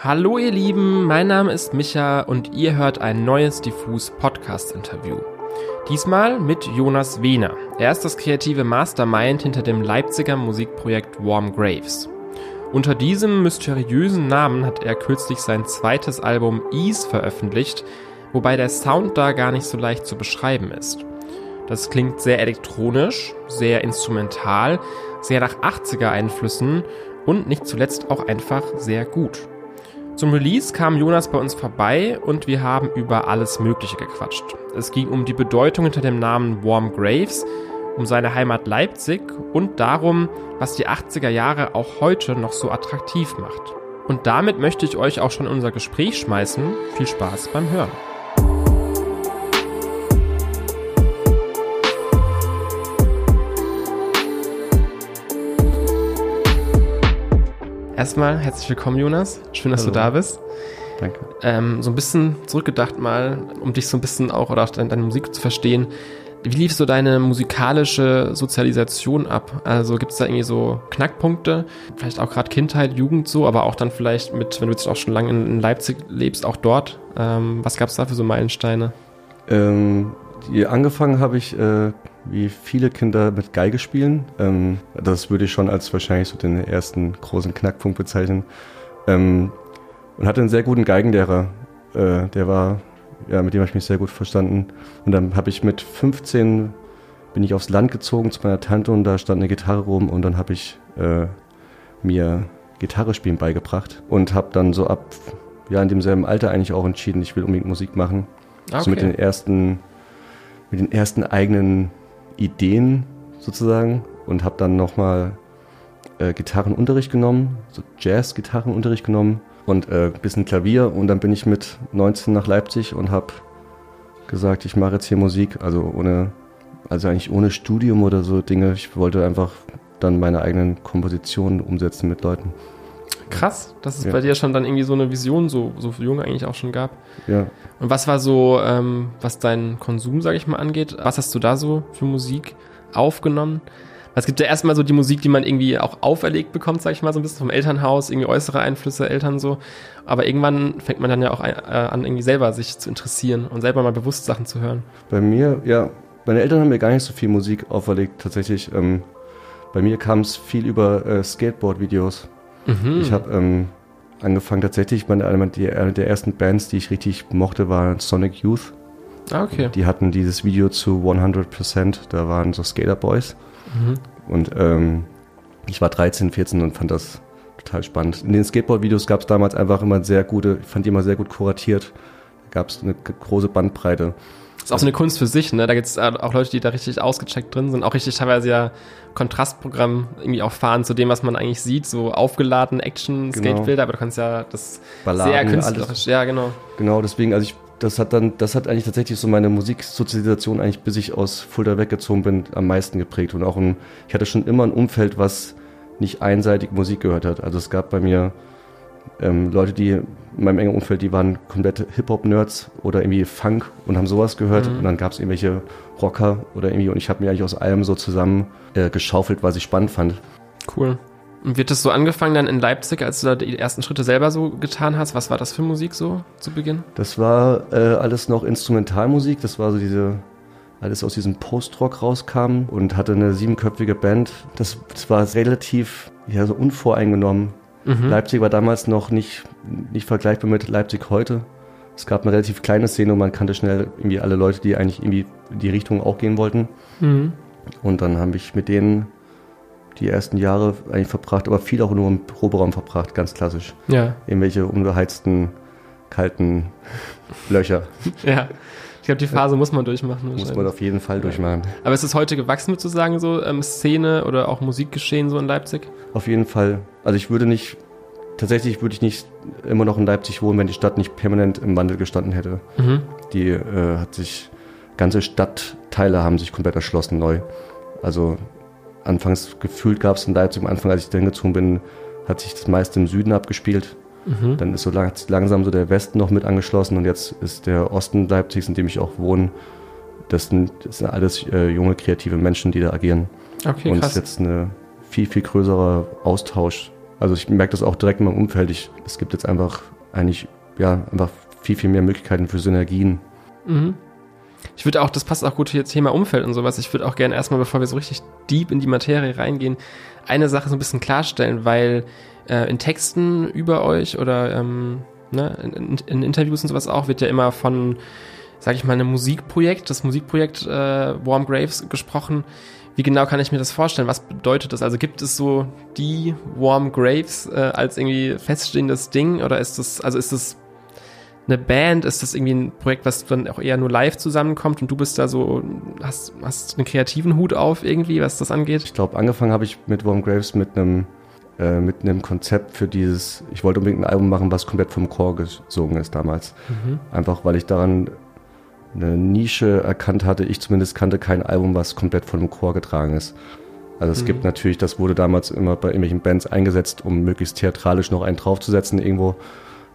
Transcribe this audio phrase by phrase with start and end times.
[0.00, 5.18] Hallo ihr Lieben, mein Name ist Micha und ihr hört ein neues Diffus Podcast Interview.
[5.88, 7.56] Diesmal mit Jonas Wehner.
[7.80, 12.08] Er ist das kreative Mastermind hinter dem Leipziger Musikprojekt Warm Graves.
[12.70, 17.84] Unter diesem mysteriösen Namen hat er kürzlich sein zweites Album Ease veröffentlicht,
[18.32, 21.04] wobei der Sound da gar nicht so leicht zu beschreiben ist.
[21.66, 24.78] Das klingt sehr elektronisch, sehr instrumental,
[25.22, 26.84] sehr nach 80er Einflüssen
[27.26, 29.48] und nicht zuletzt auch einfach sehr gut.
[30.18, 34.42] Zum Release kam Jonas bei uns vorbei und wir haben über alles Mögliche gequatscht.
[34.76, 37.46] Es ging um die Bedeutung hinter dem Namen Warm Graves,
[37.96, 40.28] um seine Heimat Leipzig und darum,
[40.58, 43.62] was die 80er Jahre auch heute noch so attraktiv macht.
[44.08, 46.64] Und damit möchte ich euch auch schon unser Gespräch schmeißen.
[46.96, 47.92] Viel Spaß beim Hören.
[57.98, 59.40] Erstmal herzlich willkommen, Jonas.
[59.52, 59.90] Schön, dass Hallo.
[59.90, 60.38] du da bist.
[61.00, 61.18] Danke.
[61.42, 64.88] Ähm, so ein bisschen zurückgedacht mal, um dich so ein bisschen auch oder auch deine,
[64.88, 65.88] deine Musik zu verstehen.
[66.44, 69.62] Wie lief so deine musikalische Sozialisation ab?
[69.64, 71.64] Also gibt es da irgendwie so Knackpunkte?
[71.96, 74.94] Vielleicht auch gerade Kindheit, Jugend so, aber auch dann vielleicht mit, wenn du jetzt auch
[74.94, 77.00] schon lange in, Leipzig lebst, auch dort.
[77.16, 78.92] Ähm, was gab es da für so Meilensteine?
[79.48, 80.12] Ähm,
[80.52, 81.90] die, angefangen habe ich äh,
[82.30, 84.24] wie viele Kinder mit Geige spielen.
[84.38, 88.44] Ähm, das würde ich schon als wahrscheinlich so den ersten großen Knackpunkt bezeichnen.
[89.06, 89.52] Ähm,
[90.16, 91.48] und hatte einen sehr guten Geigenlehrer.
[91.94, 92.80] Äh, der war,
[93.28, 94.66] ja, mit dem habe ich mich sehr gut verstanden.
[95.04, 96.74] Und dann habe ich mit 15
[97.34, 100.22] bin ich aufs Land gezogen zu meiner Tante und da stand eine Gitarre rum und
[100.22, 101.26] dann habe ich äh,
[102.02, 102.44] mir
[102.78, 105.14] Gitarre spielen beigebracht und habe dann so ab
[105.68, 108.26] ja in demselben Alter eigentlich auch entschieden, ich will unbedingt Musik machen.
[108.70, 108.82] Okay.
[108.82, 109.80] So mit den ersten
[110.70, 111.90] mit den ersten eigenen
[112.38, 113.04] Ideen
[113.38, 115.36] sozusagen und habe dann nochmal
[116.18, 121.78] äh, Gitarrenunterricht genommen, so Jazz-Gitarrenunterricht genommen und äh, bisschen Klavier und dann bin ich mit
[121.92, 123.34] 19 nach Leipzig und habe
[124.26, 126.32] gesagt, ich mache jetzt hier Musik, also ohne,
[126.88, 128.72] also eigentlich ohne Studium oder so Dinge.
[128.72, 129.52] Ich wollte einfach
[130.00, 132.52] dann meine eigenen Kompositionen umsetzen mit Leuten.
[133.30, 134.12] Krass, dass es ja.
[134.12, 136.90] bei dir schon dann irgendwie so eine Vision so, so jung eigentlich auch schon gab.
[137.26, 137.46] Ja.
[137.78, 140.96] Und was war so, ähm, was deinen Konsum, sage ich mal, angeht?
[141.00, 142.54] Was hast du da so für Musik
[142.94, 143.60] aufgenommen?
[144.14, 147.02] Es gibt ja erstmal so die Musik, die man irgendwie auch auferlegt bekommt, sag ich
[147.02, 149.58] mal, so ein bisschen vom Elternhaus, irgendwie äußere Einflüsse, Eltern so.
[150.06, 153.60] Aber irgendwann fängt man dann ja auch äh, an, irgendwie selber sich zu interessieren und
[153.60, 154.82] selber mal bewusst Sachen zu hören.
[155.08, 155.90] Bei mir, ja,
[156.26, 158.72] meine Eltern haben mir gar nicht so viel Musik auferlegt, tatsächlich.
[158.74, 159.02] Ähm,
[159.72, 162.28] bei mir kam es viel über äh, Skateboard-Videos.
[162.66, 163.00] Mhm.
[163.00, 163.68] Ich habe ähm,
[164.22, 165.48] angefangen tatsächlich, meine, eine
[165.92, 168.72] der ersten Bands, die ich richtig mochte, war Sonic Youth.
[169.30, 169.68] Ah, okay.
[169.74, 173.36] Die hatten dieses Video zu 100%, da waren so Skater Boys.
[173.74, 173.94] Mhm.
[174.32, 175.04] Und ähm,
[175.66, 177.20] ich war 13, 14 und fand das
[177.58, 178.22] total spannend.
[178.24, 181.16] In den Skateboard-Videos gab es damals einfach immer sehr gute, ich fand die immer sehr
[181.16, 181.92] gut kuratiert.
[182.44, 184.14] Da gab es eine große Bandbreite
[184.64, 185.66] ist auch so eine Kunst für sich, ne?
[185.66, 188.70] Da gibt es auch Leute, die da richtig ausgecheckt drin sind, auch richtig teilweise ja
[189.14, 193.48] Kontrastprogramm irgendwie auch fahren zu dem, was man eigentlich sieht, so aufgeladen Action, genau.
[193.48, 196.04] Skatebilder, aber du kannst ja das Balladen, sehr künstlerisch, alles.
[196.06, 196.50] ja genau.
[196.76, 200.80] Genau, deswegen, also ich, das hat dann, das hat eigentlich tatsächlich so meine Musiksozialisation eigentlich,
[200.80, 203.76] bis ich aus Fulda weggezogen bin, am meisten geprägt und auch ein,
[204.06, 205.54] ich hatte schon immer ein Umfeld, was
[205.98, 207.42] nicht einseitig Musik gehört hat.
[207.42, 208.32] Also es gab bei mir
[209.20, 213.96] ähm, Leute, die in meinem engen Umfeld, die waren komplette Hip-Hop-Nerds oder irgendwie Funk und
[213.96, 214.70] haben sowas gehört.
[214.70, 214.78] Mhm.
[214.78, 215.62] Und dann gab es irgendwelche
[216.00, 219.56] Rocker oder irgendwie und ich habe mir eigentlich aus allem so zusammen äh, geschaufelt, was
[219.56, 220.14] ich spannend fand.
[220.76, 220.98] Cool.
[221.44, 224.30] Und wird das so angefangen dann in Leipzig, als du da die ersten Schritte selber
[224.30, 225.14] so getan hast?
[225.14, 226.82] Was war das für Musik so zu Beginn?
[226.94, 229.40] Das war äh, alles noch Instrumentalmusik.
[229.40, 230.16] Das war so diese
[230.80, 234.30] alles aus diesem Post-Rock rauskam und hatte eine siebenköpfige Band.
[234.56, 237.52] Das, das war relativ ja, so unvoreingenommen.
[237.88, 238.10] Mhm.
[238.10, 239.44] Leipzig war damals noch nicht,
[239.92, 241.40] nicht vergleichbar mit Leipzig heute.
[241.96, 245.00] Es gab eine relativ kleine Szene und man kannte schnell irgendwie alle Leute, die eigentlich
[245.00, 246.68] irgendwie in die Richtung auch gehen wollten.
[247.00, 247.32] Mhm.
[247.82, 249.06] Und dann habe ich mit denen
[249.98, 253.74] die ersten Jahre eigentlich verbracht, aber viel auch nur im Proberaum verbracht, ganz klassisch.
[253.88, 254.14] Ja.
[254.26, 255.48] Irgendwelche unbeheizten,
[256.10, 256.66] kalten
[257.48, 257.84] Löcher.
[258.22, 258.48] ja.
[259.08, 260.34] Ich glaube, die Phase muss man durchmachen.
[260.34, 261.62] Muss man auf jeden Fall durchmachen.
[261.82, 265.38] Aber ist es heute gewachsen, würdest du sagen, so ähm, Szene oder auch Musikgeschehen so
[265.38, 265.88] in Leipzig?
[266.12, 266.80] Auf jeden Fall.
[267.04, 267.78] Also ich würde nicht,
[268.36, 269.26] tatsächlich würde ich nicht
[269.66, 272.60] immer noch in Leipzig wohnen, wenn die Stadt nicht permanent im Wandel gestanden hätte.
[272.76, 273.00] Mhm.
[273.32, 274.50] Die äh, hat sich,
[274.98, 277.40] ganze Stadtteile haben sich komplett erschlossen neu.
[278.02, 278.36] Also
[279.04, 281.80] anfangs gefühlt gab es in Leipzig am Anfang, als ich da hingezogen bin,
[282.28, 283.96] hat sich das meiste im Süden abgespielt.
[284.26, 284.56] Mhm.
[284.56, 287.92] Dann ist so lang, langsam so der Westen noch mit angeschlossen und jetzt ist der
[287.92, 289.50] Osten Leipzigs, in dem ich auch wohne.
[290.28, 293.28] Das sind, das sind alles äh, junge, kreative Menschen, die da agieren.
[293.66, 294.70] Okay, und es ist jetzt ein
[295.08, 298.70] viel, viel größerer Austausch Also ich merke das auch direkt in meinem Umfeld.
[298.70, 299.82] Ich, es gibt jetzt einfach
[300.12, 300.46] eigentlich,
[300.78, 301.30] ja, einfach
[301.62, 303.20] viel, viel mehr Möglichkeiten für Synergien.
[303.66, 303.94] Mhm.
[304.76, 306.78] Ich würde auch, das passt auch gut hier Thema Umfeld und sowas.
[306.78, 309.76] Ich würde auch gerne erstmal, bevor wir so richtig deep in die Materie reingehen,
[310.26, 312.04] eine Sache so ein bisschen klarstellen, weil
[312.48, 317.20] äh, in Texten über euch oder ähm, ne, in, in, Interviews und sowas auch wird
[317.20, 317.96] ja immer von,
[318.58, 320.70] sag ich mal, einem Musikprojekt, das Musikprojekt äh,
[321.26, 322.44] Warm Graves gesprochen.
[322.96, 324.08] Wie genau kann ich mir das vorstellen?
[324.08, 324.82] Was bedeutet das?
[324.82, 325.66] Also gibt es so
[325.96, 330.56] die Warm Graves äh, als irgendwie feststehendes Ding oder ist das, also ist das
[331.46, 332.04] eine Band?
[332.04, 335.16] Ist das irgendwie ein Projekt, was dann auch eher nur live zusammenkommt und du bist
[335.16, 335.62] da so,
[336.02, 338.82] hast, hast einen kreativen Hut auf irgendwie, was das angeht?
[338.84, 341.06] Ich glaube, angefangen habe ich mit Warm Graves mit einem
[341.58, 345.08] äh, mit einem Konzept für dieses, ich wollte unbedingt ein Album machen, was komplett vom
[345.08, 346.54] Chor gesungen ist damals.
[346.68, 347.00] Mhm.
[347.10, 348.10] Einfach weil ich daran
[348.94, 350.44] eine Nische erkannt hatte.
[350.44, 353.34] Ich zumindest kannte kein Album, was komplett von einem Chor getragen ist.
[354.00, 354.26] Also es mhm.
[354.26, 358.36] gibt natürlich, das wurde damals immer bei irgendwelchen Bands eingesetzt, um möglichst theatralisch noch einen
[358.36, 359.34] draufzusetzen irgendwo.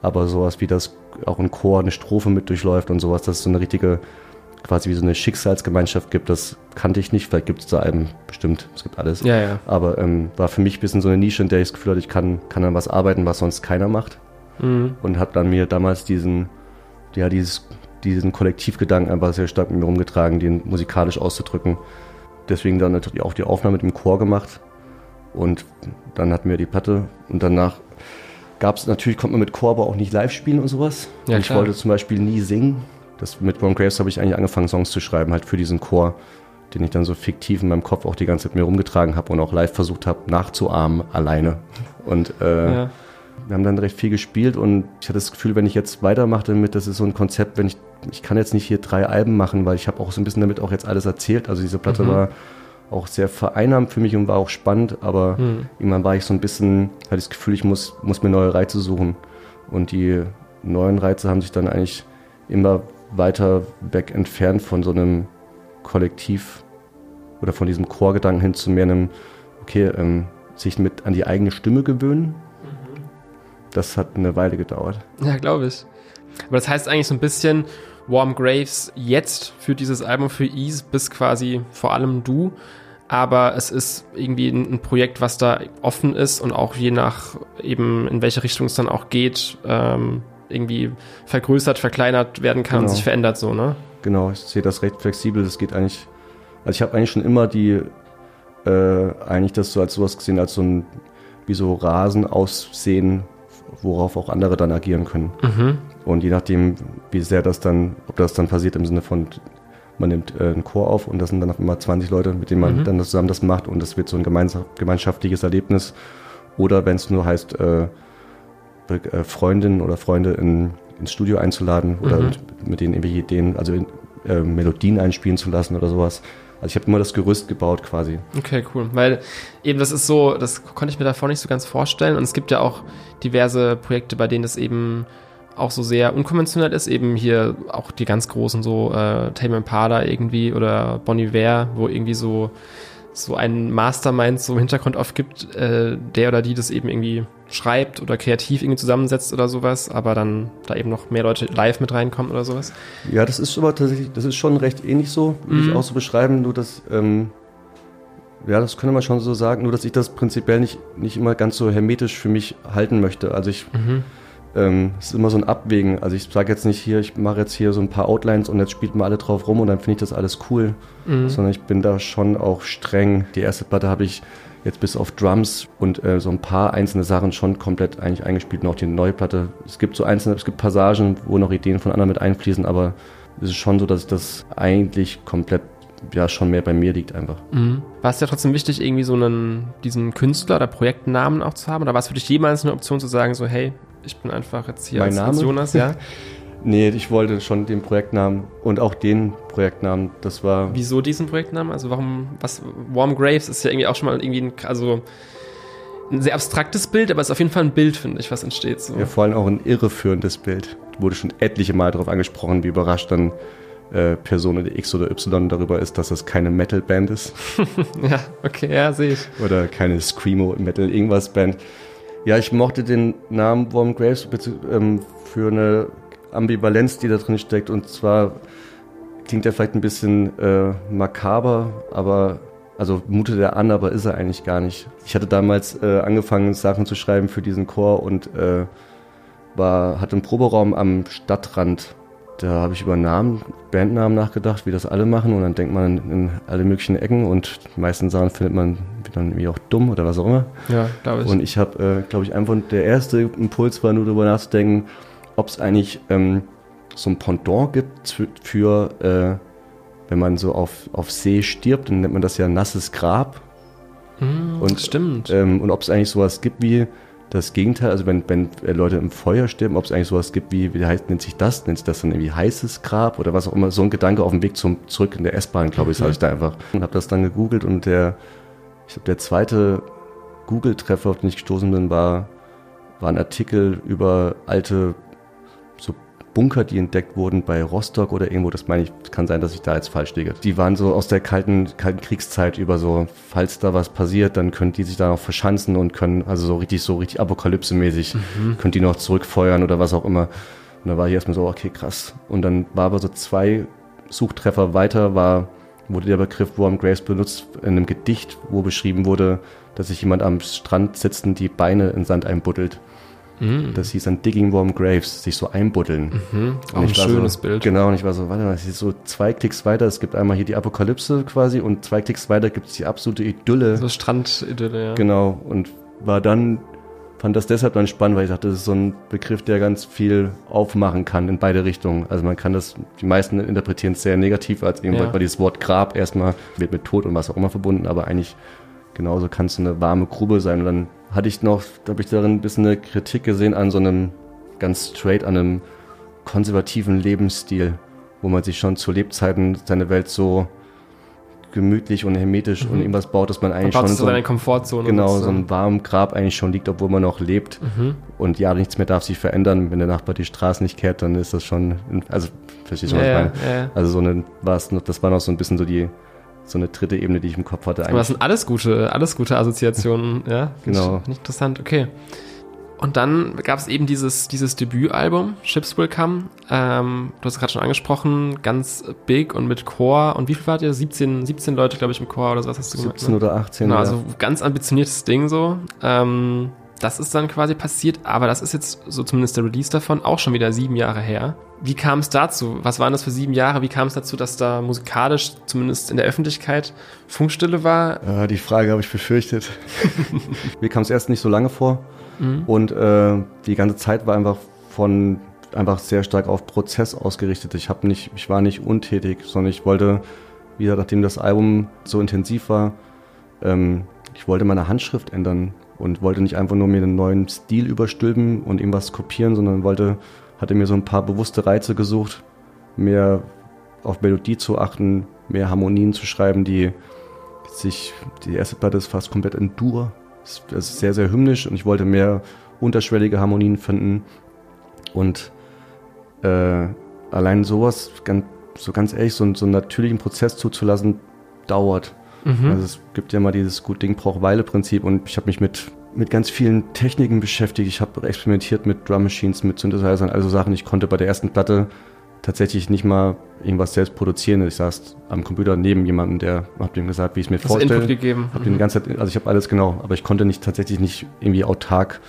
[0.02, 0.96] Aber sowas wie das
[1.26, 4.00] auch ein Chor eine Strophe mit durchläuft und sowas, dass es so eine richtige,
[4.64, 7.28] quasi wie so eine Schicksalsgemeinschaft gibt, das kannte ich nicht.
[7.28, 9.22] Vielleicht gibt es da Alben, bestimmt, es gibt alles.
[9.22, 9.60] Ja, ja.
[9.66, 11.92] Aber ähm, war für mich ein bisschen so eine Nische, in der ich das Gefühl
[11.92, 14.20] hatte, ich kann, kann an was arbeiten, was sonst keiner macht.
[14.60, 14.96] Mhm.
[15.02, 16.50] Und habe dann mir damals diesen,
[17.16, 17.68] ja, dieses,
[18.04, 21.78] diesen Kollektivgedanken einfach sehr stark mit mir rumgetragen, den musikalisch auszudrücken.
[22.50, 24.60] Deswegen dann natürlich auch die Aufnahme mit dem Chor gemacht.
[25.34, 25.66] Und
[26.16, 27.78] dann hatten wir die Platte und danach
[28.60, 31.10] gab es natürlich, konnte man mit Chor aber auch nicht live spielen und sowas.
[31.28, 32.84] Ja, ich wollte zum Beispiel nie singen.
[33.18, 36.16] Das, mit Ron Graves habe ich eigentlich angefangen, Songs zu schreiben, halt für diesen Chor,
[36.74, 39.32] den ich dann so fiktiv in meinem Kopf auch die ganze Zeit mir rumgetragen habe
[39.32, 41.58] und auch live versucht habe, nachzuahmen, alleine.
[42.06, 42.90] Und äh, ja.
[43.48, 46.46] wir haben dann recht viel gespielt und ich hatte das Gefühl, wenn ich jetzt weitermache
[46.46, 47.78] damit, das ist so ein Konzept, wenn ich,
[48.12, 50.42] ich kann jetzt nicht hier drei Alben machen, weil ich habe auch so ein bisschen
[50.42, 51.50] damit auch jetzt alles erzählt.
[51.50, 52.08] Also diese Platte mhm.
[52.08, 52.30] war
[52.90, 55.68] auch sehr vereinnahmt für mich und war auch spannend, aber mhm.
[55.80, 58.80] irgendwann war ich so ein bisschen, hatte das Gefühl, ich muss, muss mir neue Reize
[58.80, 59.16] suchen.
[59.70, 60.24] Und die
[60.62, 62.06] neuen Reize haben sich dann eigentlich
[62.50, 62.82] immer
[63.16, 65.28] weiter weg entfernt von so einem
[65.84, 66.64] Kollektiv
[67.42, 69.10] oder von diesem Chorgedanken hin zu mehr einem,
[69.62, 72.36] okay, ähm, sich mit an die eigene Stimme gewöhnen.
[72.64, 73.04] Mhm.
[73.72, 75.00] Das hat eine Weile gedauert.
[75.22, 75.86] Ja, glaube ich.
[76.48, 77.66] Aber das heißt eigentlich so ein bisschen,
[78.08, 82.52] Warm Graves jetzt für dieses Album für Ease bist quasi vor allem du
[83.14, 88.08] aber es ist irgendwie ein, Projekt, was da offen ist und auch je nach eben
[88.08, 90.92] in welche Richtung es dann auch geht, ähm, irgendwie
[91.26, 92.90] vergrößert, verkleinert werden kann genau.
[92.90, 93.76] und sich verändert so, ne?
[94.02, 95.44] Genau, ich sehe das recht flexibel.
[95.44, 96.08] Das geht eigentlich,
[96.66, 97.82] also ich habe eigentlich schon immer die,
[98.66, 100.86] äh, eigentlich das so als sowas gesehen, als so ein,
[101.46, 103.24] wie so Rasen aussehen,
[103.82, 105.32] worauf auch andere dann agieren können.
[105.42, 105.78] Mhm.
[106.06, 106.76] Und je nachdem,
[107.12, 109.28] wie sehr das dann, ob das dann passiert im Sinne von
[110.00, 112.50] man nimmt äh, einen Chor auf und das sind dann auf einmal 20 Leute, mit
[112.50, 112.84] denen man mhm.
[112.84, 115.94] dann zusammen das macht und das wird so ein gemeinschaftliches Erlebnis.
[116.58, 117.88] Oder wenn es nur heißt, äh,
[119.24, 122.26] Freundinnen oder Freunde in, ins Studio einzuladen oder mhm.
[122.26, 123.86] mit, mit, denen irgendwelche Ideen, also in,
[124.26, 126.22] äh, Melodien einspielen zu lassen oder sowas.
[126.62, 128.20] Also ich habe immer das Gerüst gebaut quasi.
[128.38, 128.90] Okay, cool.
[128.94, 129.20] Weil
[129.66, 132.16] eben das ist so, das konnte ich mir davor nicht so ganz vorstellen.
[132.16, 132.84] Und es gibt ja auch
[133.22, 135.06] diverse Projekte, bei denen das eben
[135.58, 140.06] auch so sehr unkonventionell ist, eben hier auch die ganz großen so äh, Tame Impala
[140.06, 142.50] irgendwie oder Bon Iver, wo irgendwie so
[143.14, 147.26] so ein Mastermind so im Hintergrund oft gibt, äh, der oder die das eben irgendwie
[147.50, 151.80] schreibt oder kreativ irgendwie zusammensetzt oder sowas, aber dann da eben noch mehr Leute live
[151.80, 152.74] mit reinkommen oder sowas.
[153.12, 155.70] Ja, das ist aber tatsächlich, das ist schon recht ähnlich so, würde mhm.
[155.70, 157.30] ich auch so beschreiben, nur dass, ähm,
[158.48, 161.36] ja, das könnte man schon so sagen, nur dass ich das prinzipiell nicht, nicht immer
[161.36, 163.34] ganz so hermetisch für mich halten möchte.
[163.34, 164.04] Also ich mhm
[164.56, 166.02] ähm, es ist immer so ein Abwägen.
[166.02, 168.60] Also ich sage jetzt nicht hier, ich mache jetzt hier so ein paar Outlines und
[168.60, 170.76] jetzt spielt mal alle drauf rum und dann finde ich das alles cool.
[171.06, 171.30] Mhm.
[171.30, 173.26] Sondern ich bin da schon auch streng.
[173.36, 174.22] Die erste Platte habe ich
[174.64, 178.64] jetzt bis auf Drums und äh, so ein paar einzelne Sachen schon komplett eigentlich eingespielt
[178.64, 179.50] und auch die neue Platte.
[179.66, 182.94] Es gibt so einzelne, es gibt Passagen, wo noch Ideen von anderen mit einfließen, aber
[183.42, 185.62] es ist schon so, dass das eigentlich komplett
[186.14, 187.38] ja schon mehr bei mir liegt einfach.
[187.52, 187.82] Mhm.
[188.02, 191.82] War es ja trotzdem wichtig, irgendwie so einen, diesen Künstler oder Projektnamen auch zu haben?
[191.82, 194.68] Oder war es für dich jemals eine Option zu sagen, so, hey, ich bin einfach
[194.68, 195.30] jetzt hier mein als, Name?
[195.30, 195.96] als Jonas, ja?
[196.64, 200.12] nee, ich wollte schon den Projektnamen und auch den Projektnamen.
[200.22, 200.74] Das war.
[200.74, 201.72] Wieso diesen Projektnamen?
[201.72, 205.02] Also warum, was, Warm Graves ist ja irgendwie auch schon mal irgendwie ein, also
[206.12, 208.44] ein sehr abstraktes Bild, aber es ist auf jeden Fall ein Bild, finde ich, was
[208.44, 208.82] entsteht.
[208.82, 208.96] So.
[208.98, 210.78] Ja, vor allem auch ein irreführendes Bild.
[211.00, 213.32] Wurde schon etliche Mal darauf angesprochen, wie überrascht dann
[213.92, 217.34] äh, Person X oder Y darüber ist, dass das keine Metal-Band ist.
[218.02, 219.28] ja, okay, ja, sehe ich.
[219.44, 221.58] Oder keine Screamo-Metal-Irgendwas-Band.
[222.26, 224.28] Ja, ich mochte den Namen Warm Graves
[224.72, 225.88] ähm, für eine
[226.32, 227.70] Ambivalenz, die da drin steckt.
[227.70, 228.40] Und zwar
[229.26, 232.40] klingt er vielleicht ein bisschen äh, makaber, aber
[232.78, 234.88] Also mutet er an, aber ist er eigentlich gar nicht.
[235.06, 238.66] Ich hatte damals äh, angefangen, Sachen zu schreiben für diesen Chor und äh,
[239.56, 241.96] war, hatte einen Proberaum am Stadtrand.
[242.40, 245.34] Da habe ich über Namen, Bandnamen nachgedacht, wie das alle machen.
[245.34, 248.78] Und dann denkt man in alle möglichen Ecken und die meisten Sachen findet man
[249.14, 250.46] dann irgendwie auch dumm oder was auch immer.
[250.70, 251.30] Ja, glaube ich.
[251.30, 254.86] Und ich habe, äh, glaube ich, einfach der erste Impuls war nur darüber nachzudenken,
[255.36, 256.44] ob es eigentlich ähm,
[256.96, 262.14] so ein Pendant gibt für, äh, wenn man so auf, auf See stirbt, dann nennt
[262.14, 263.42] man das ja nasses Grab.
[264.20, 265.30] Mm, und, stimmt.
[265.30, 266.88] Ähm, und ob es eigentlich sowas gibt wie
[267.34, 270.76] das Gegenteil, also wenn, wenn Leute im Feuer sterben, ob es eigentlich sowas gibt wie,
[270.76, 271.66] wie heißt, nennt sich das?
[271.66, 273.72] Nennt sich das dann irgendwie heißes Grab oder was auch immer?
[273.72, 276.10] So ein Gedanke auf dem Weg zum zurück in der S-Bahn, glaube ich, mhm.
[276.10, 276.56] ich da einfach.
[276.74, 278.18] Und habe das dann gegoogelt und der,
[278.88, 279.82] ich glaube, der zweite
[280.46, 282.30] Google-Treffer, auf den ich gestoßen bin, war,
[283.00, 284.94] war ein Artikel über alte
[286.34, 289.62] Bunker, die entdeckt wurden bei Rostock oder irgendwo, das meine ich, kann sein, dass ich
[289.62, 290.34] da jetzt falsch liege.
[290.44, 294.52] Die waren so aus der kalten, kalten Kriegszeit über so, falls da was passiert, dann
[294.52, 298.58] können die sich da noch verschanzen und können, also so richtig, so richtig apokalypsemäßig, mhm.
[298.58, 300.30] können die noch zurückfeuern oder was auch immer.
[300.84, 302.16] Und da war ich erstmal so, okay, krass.
[302.28, 303.66] Und dann war aber so zwei
[304.10, 305.48] Suchtreffer weiter, war,
[305.88, 309.40] wurde der Begriff Warm Graves benutzt in einem Gedicht, wo beschrieben wurde,
[309.76, 312.80] dass sich jemand am Strand sitzend die Beine in Sand einbuddelt.
[313.40, 313.74] Mhm.
[313.74, 316.22] Das hieß dann Digging Warm Graves, sich so einbuddeln.
[316.32, 316.58] Mhm.
[316.74, 317.64] Auch ein schönes so, Bild.
[317.64, 320.16] Genau, und ich war so, warte mal, es ist so zwei Klicks weiter, es gibt
[320.16, 323.78] einmal hier die Apokalypse quasi und zwei Klicks weiter gibt es die absolute Idylle.
[323.78, 324.94] So Strandidylle, ja.
[324.96, 326.60] Genau, und war dann,
[327.18, 329.86] fand das deshalb dann spannend, weil ich dachte, das ist so ein Begriff, der ganz
[329.86, 332.06] viel aufmachen kann in beide Richtungen.
[332.10, 335.14] Also man kann das, die meisten interpretieren es sehr negativ als irgendwann, ja.
[335.14, 338.36] weil dieses Wort Grab erstmal wird mit Tod und was auch immer verbunden, aber eigentlich
[338.94, 342.10] genauso kann es eine warme Grube sein und dann hatte ich noch, da habe ich
[342.10, 344.12] darin ein bisschen eine Kritik gesehen an so einem
[344.60, 345.62] ganz straight, an einem
[346.26, 347.74] konservativen Lebensstil,
[348.22, 350.48] wo man sich schon zu Lebzeiten seine Welt so
[351.52, 352.72] gemütlich und hermetisch mhm.
[352.72, 356.14] und irgendwas baut, dass man eigentlich schon so eine Komfortzone genau so ein warmen Grab
[356.14, 357.96] eigentlich schon liegt, obwohl man noch lebt mhm.
[358.18, 359.70] und ja nichts mehr darf sich verändern.
[359.70, 361.76] Wenn der Nachbar die Straße nicht kehrt, dann ist das schon
[362.10, 362.30] also
[362.66, 363.56] verstehst du was ja, ich meine?
[363.56, 363.72] Ja.
[363.76, 365.90] Also so eine war es noch, das war noch so ein bisschen so die
[366.46, 367.88] so eine dritte Ebene, die ich im Kopf hatte.
[367.88, 370.52] Aber das sind alles gute, alles gute Assoziationen, ja.
[370.66, 371.02] Genau.
[371.08, 371.88] Nicht interessant, okay.
[372.84, 376.26] Und dann gab es eben dieses, dieses Debütalbum, Ships Will Come.
[376.50, 380.18] Ähm, du hast es gerade schon angesprochen, ganz big und mit Chor.
[380.18, 380.74] Und wie viel wart ihr?
[380.74, 383.00] 17, 17 Leute, glaube ich, im Chor oder so, was hast du gemacht?
[383.00, 383.68] 17 oder 18.
[383.68, 383.80] Genau, ja.
[383.80, 385.60] also ganz ambitioniertes Ding so.
[385.82, 390.04] Ähm, das ist dann quasi passiert, aber das ist jetzt so zumindest der Release davon
[390.04, 391.36] auch schon wieder sieben Jahre her.
[391.62, 392.60] Wie kam es dazu?
[392.62, 393.62] Was waren das für sieben Jahre?
[393.62, 396.74] Wie kam es dazu, dass da musikalisch, zumindest in der Öffentlichkeit,
[397.08, 398.04] Funkstille war?
[398.06, 399.50] Ja, die Frage habe ich befürchtet.
[400.62, 401.80] Mir kam es erst nicht so lange vor
[402.20, 402.44] mhm.
[402.48, 404.38] und äh, die ganze Zeit war einfach
[404.70, 405.22] von
[405.56, 407.54] einfach sehr stark auf Prozess ausgerichtet.
[407.56, 410.02] Ich habe nicht, ich war nicht untätig, sondern ich wollte
[410.58, 412.74] wieder, nachdem das Album so intensiv war,
[413.42, 417.68] ähm, ich wollte meine Handschrift ändern und wollte nicht einfach nur mir einen neuen Stil
[417.68, 419.98] überstülpen und irgendwas kopieren, sondern wollte,
[420.40, 422.24] hatte mir so ein paar bewusste Reize gesucht,
[422.78, 423.24] mehr
[423.84, 426.72] auf Melodie zu achten, mehr Harmonien zu schreiben, die
[427.48, 427.94] sich,
[428.26, 429.92] die erste Platte ist fast komplett in Dur,
[430.24, 432.22] es ist sehr, sehr hymnisch und ich wollte mehr
[432.60, 434.04] unterschwellige Harmonien finden
[434.94, 435.32] und
[436.24, 436.68] äh,
[437.12, 438.26] allein sowas, ganz,
[438.56, 441.00] so ganz ehrlich, so, so einen natürlichen Prozess zuzulassen,
[441.48, 441.94] dauert.
[442.24, 442.52] Mhm.
[442.52, 445.40] Also es gibt ja mal dieses Gut Ding braucht Weile Prinzip und ich habe mich
[445.40, 447.68] mit mit ganz vielen Techniken beschäftigt.
[447.68, 450.54] Ich habe experimentiert mit Drum Machines, mit Synthesizern, also Sachen.
[450.54, 451.68] Ich konnte bei der ersten Platte
[452.22, 454.46] tatsächlich nicht mal irgendwas selbst produzieren.
[454.48, 457.48] Ich saß am Computer neben jemandem, der hat ihm gesagt, wie ich es mir Hast
[457.48, 457.76] vorstelle.
[457.76, 458.30] Input gegeben.
[458.34, 458.58] Hab mhm.
[458.58, 462.00] ganze Zeit, also ich habe alles genau, aber ich konnte nicht tatsächlich nicht irgendwie autark.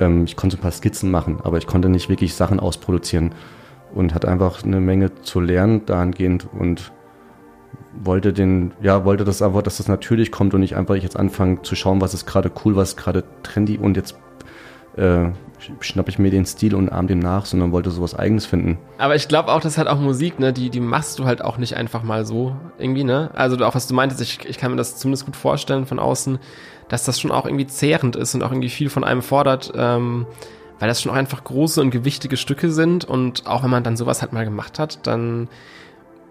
[0.00, 3.32] Ähm, ich konnte ein paar Skizzen machen, aber ich konnte nicht wirklich Sachen ausproduzieren
[3.94, 6.90] und hatte einfach eine Menge zu lernen dahingehend und
[8.02, 11.62] wollte den, ja, wollte das einfach, dass das natürlich kommt und nicht einfach jetzt anfangen
[11.62, 14.16] zu schauen, was ist gerade cool, was ist gerade trendy und jetzt
[14.96, 15.30] äh,
[15.80, 18.78] schnapp ich mir den Stil und arm dem nach, sondern wollte sowas Eigenes finden.
[18.98, 21.58] Aber ich glaube auch, das halt auch Musik, ne, die, die machst du halt auch
[21.58, 23.30] nicht einfach mal so irgendwie, ne?
[23.34, 26.38] Also auch was du meintest, ich, ich kann mir das zumindest gut vorstellen von außen,
[26.88, 30.26] dass das schon auch irgendwie zehrend ist und auch irgendwie viel von einem fordert, ähm,
[30.78, 33.96] weil das schon auch einfach große und gewichtige Stücke sind und auch wenn man dann
[33.96, 35.48] sowas halt mal gemacht hat, dann